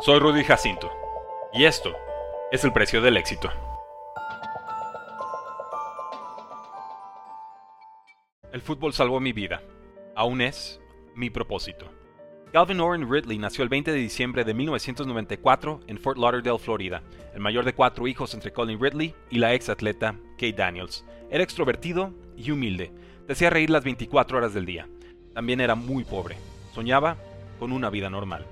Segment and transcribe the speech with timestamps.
[0.00, 0.90] Soy Rudy Jacinto
[1.52, 1.92] y esto
[2.50, 3.50] es el precio del éxito.
[8.52, 9.62] El fútbol salvó mi vida.
[10.16, 10.80] Aún es
[11.14, 11.86] mi propósito.
[12.52, 17.02] Calvin Oren Ridley nació el 20 de diciembre de 1994 en Fort Lauderdale, Florida,
[17.32, 21.04] el mayor de cuatro hijos entre Colin Ridley y la ex atleta Kate Daniels.
[21.30, 22.92] Era extrovertido y humilde,
[23.28, 24.88] decía reír las 24 horas del día.
[25.32, 26.36] También era muy pobre.
[26.74, 27.16] Soñaba
[27.60, 28.46] con una vida normal.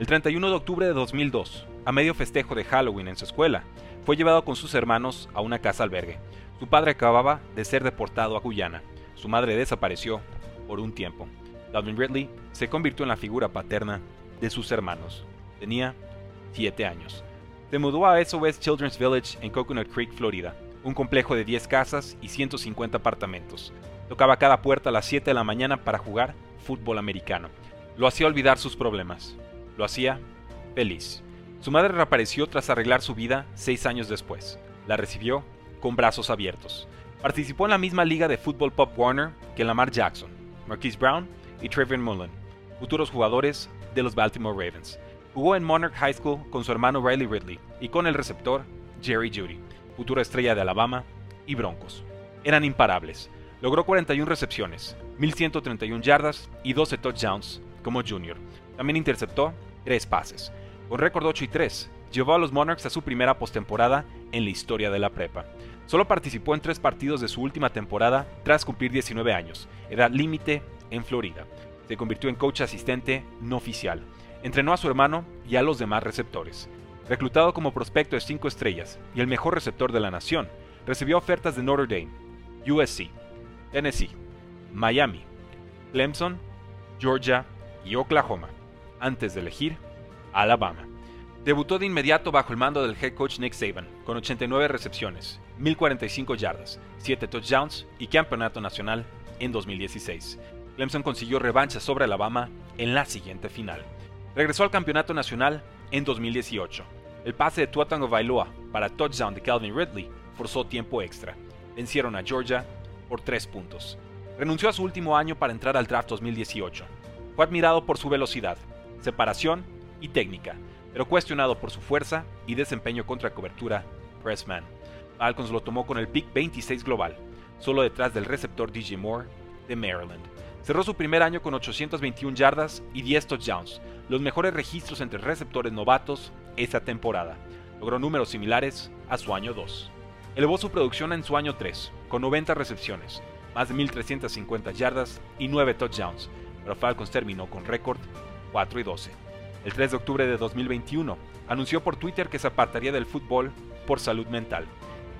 [0.00, 3.62] El 31 de octubre de 2002, a medio festejo de Halloween en su escuela,
[4.04, 6.18] fue llevado con sus hermanos a una casa albergue.
[6.58, 8.82] Su padre acababa de ser deportado a Guyana.
[9.14, 10.20] Su madre desapareció
[10.66, 11.28] por un tiempo.
[11.70, 14.00] Calvin Ridley se convirtió en la figura paterna
[14.40, 15.24] de sus hermanos.
[15.60, 15.94] Tenía
[16.54, 17.22] 7 años.
[17.70, 22.16] Se mudó a SOS Children's Village en Coconut Creek, Florida, un complejo de 10 casas
[22.20, 23.72] y 150 apartamentos.
[24.08, 26.34] Tocaba cada puerta a las 7 de la mañana para jugar
[26.64, 27.48] fútbol americano.
[27.96, 29.36] Lo hacía olvidar sus problemas.
[29.76, 30.20] Lo hacía
[30.74, 31.22] feliz.
[31.60, 34.58] Su madre reapareció tras arreglar su vida seis años después.
[34.86, 35.44] La recibió
[35.80, 36.86] con brazos abiertos.
[37.22, 40.28] Participó en la misma liga de fútbol Pop Warner que Lamar Jackson,
[40.66, 41.26] Marquise Brown
[41.62, 42.30] y Trevor Mullen,
[42.78, 44.98] futuros jugadores de los Baltimore Ravens.
[45.32, 48.64] Jugó en Monarch High School con su hermano Riley Ridley y con el receptor
[49.00, 49.58] Jerry Judy,
[49.96, 51.04] futura estrella de Alabama
[51.46, 52.04] y Broncos.
[52.44, 53.30] Eran imparables.
[53.62, 58.36] Logró 41 recepciones, 1131 yardas y 12 touchdowns como junior.
[58.76, 59.54] También interceptó
[59.84, 60.52] tres pases.
[60.88, 64.50] Con récord 8 y 3, llevó a los Monarchs a su primera postemporada en la
[64.50, 65.44] historia de la prepa.
[65.86, 70.62] Solo participó en tres partidos de su última temporada tras cumplir 19 años, edad límite
[70.90, 71.46] en Florida.
[71.88, 74.02] Se convirtió en coach asistente no oficial.
[74.42, 76.68] Entrenó a su hermano y a los demás receptores.
[77.08, 80.48] Reclutado como prospecto de 5 estrellas y el mejor receptor de la nación,
[80.86, 82.12] recibió ofertas de Notre Dame,
[82.66, 83.10] USC,
[83.72, 84.10] Tennessee,
[84.72, 85.22] Miami,
[85.92, 86.38] Clemson,
[86.98, 87.44] Georgia
[87.84, 88.48] y Oklahoma,
[89.00, 89.76] antes de elegir
[90.32, 90.86] Alabama.
[91.44, 96.34] Debutó de inmediato bajo el mando del head coach Nick Saban, con 89 recepciones, 1045
[96.36, 99.04] yardas, 7 touchdowns y campeonato nacional
[99.40, 100.38] en 2016.
[100.76, 103.82] Clemson consiguió revancha sobre Alabama en la siguiente final.
[104.34, 106.82] Regresó al campeonato nacional en 2018.
[107.24, 111.36] El pase de Tua Tagovailoa para touchdown de Calvin Ridley forzó tiempo extra.
[111.76, 112.64] Vencieron a Georgia
[113.08, 113.98] por 3 puntos.
[114.38, 116.84] Renunció a su último año para entrar al draft 2018.
[117.36, 118.56] Fue admirado por su velocidad,
[119.00, 119.64] separación
[120.00, 120.56] y técnica,
[120.92, 123.84] pero cuestionado por su fuerza y desempeño contra cobertura
[124.22, 124.64] pressman.
[125.18, 127.16] Falcons lo tomó con el pick 26 global,
[127.58, 129.28] solo detrás del receptor DJ Moore
[129.68, 130.22] de Maryland.
[130.62, 135.72] Cerró su primer año con 821 yardas y 10 touchdowns, los mejores registros entre receptores
[135.72, 137.36] novatos esa temporada.
[137.80, 139.90] Logró números similares a su año 2.
[140.36, 143.22] Elevó su producción en su año 3, con 90 recepciones,
[143.54, 146.30] más de 1.350 yardas y 9 touchdowns,
[146.64, 147.98] pero Falcons terminó con récord
[148.52, 149.10] 4 y 12.
[149.64, 151.16] El 3 de octubre de 2021
[151.48, 153.52] anunció por Twitter que se apartaría del fútbol
[153.86, 154.66] por salud mental.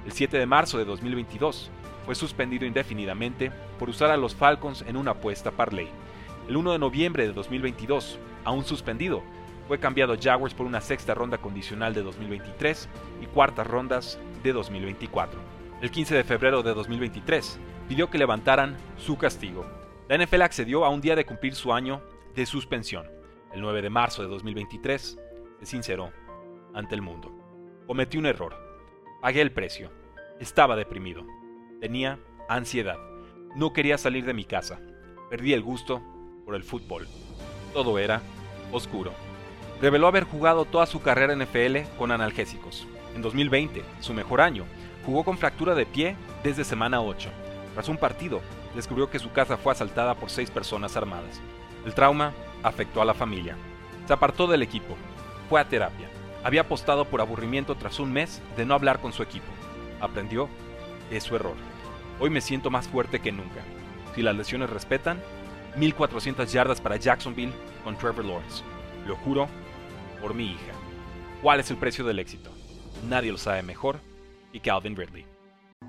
[0.04, 1.70] El 7 de marzo de 2022
[2.04, 5.88] fue suspendido indefinidamente por usar a los Falcons en una apuesta parlay.
[6.48, 9.22] El 1 de noviembre de 2022, aún suspendido,
[9.66, 12.88] fue cambiado a Jaguars por una sexta ronda condicional de 2023
[13.22, 15.40] y cuartas rondas de 2024.
[15.80, 19.64] El 15 de febrero de 2023 pidió que levantaran su castigo.
[20.06, 22.02] La NFL accedió a un día de cumplir su año
[22.34, 23.06] de suspensión.
[23.54, 25.18] El 9 de marzo de 2023
[25.60, 26.12] se sinceró
[26.74, 27.32] ante el mundo.
[27.86, 28.54] Cometí un error.
[29.22, 29.90] Pagué el precio.
[30.40, 31.24] Estaba deprimido.
[31.80, 32.18] Tenía
[32.50, 32.98] ansiedad.
[33.56, 34.78] No quería salir de mi casa.
[35.30, 36.02] Perdí el gusto
[36.44, 37.08] por el fútbol.
[37.72, 38.20] Todo era
[38.72, 39.12] oscuro.
[39.80, 42.86] Reveló haber jugado toda su carrera en NFL con analgésicos.
[43.14, 44.66] En 2020, su mejor año,
[45.06, 47.30] jugó con fractura de pie desde semana 8.
[47.72, 48.42] Tras un partido,
[48.74, 51.40] descubrió que su casa fue asaltada por seis personas armadas.
[51.84, 53.56] El trauma afectó a la familia.
[54.06, 54.96] Se apartó del equipo.
[55.48, 56.08] Fue a terapia.
[56.42, 59.46] Había apostado por aburrimiento tras un mes de no hablar con su equipo.
[60.00, 60.48] Aprendió
[61.10, 61.56] de su error.
[62.20, 63.62] Hoy me siento más fuerte que nunca.
[64.14, 65.20] Si las lesiones respetan,
[65.76, 67.52] 1400 yardas para Jacksonville
[67.82, 68.62] con Trevor Lawrence.
[69.06, 69.48] Lo juro
[70.20, 70.72] por mi hija.
[71.42, 72.50] ¿Cuál es el precio del éxito?
[73.08, 74.00] Nadie lo sabe mejor
[74.52, 75.33] y Calvin Ridley.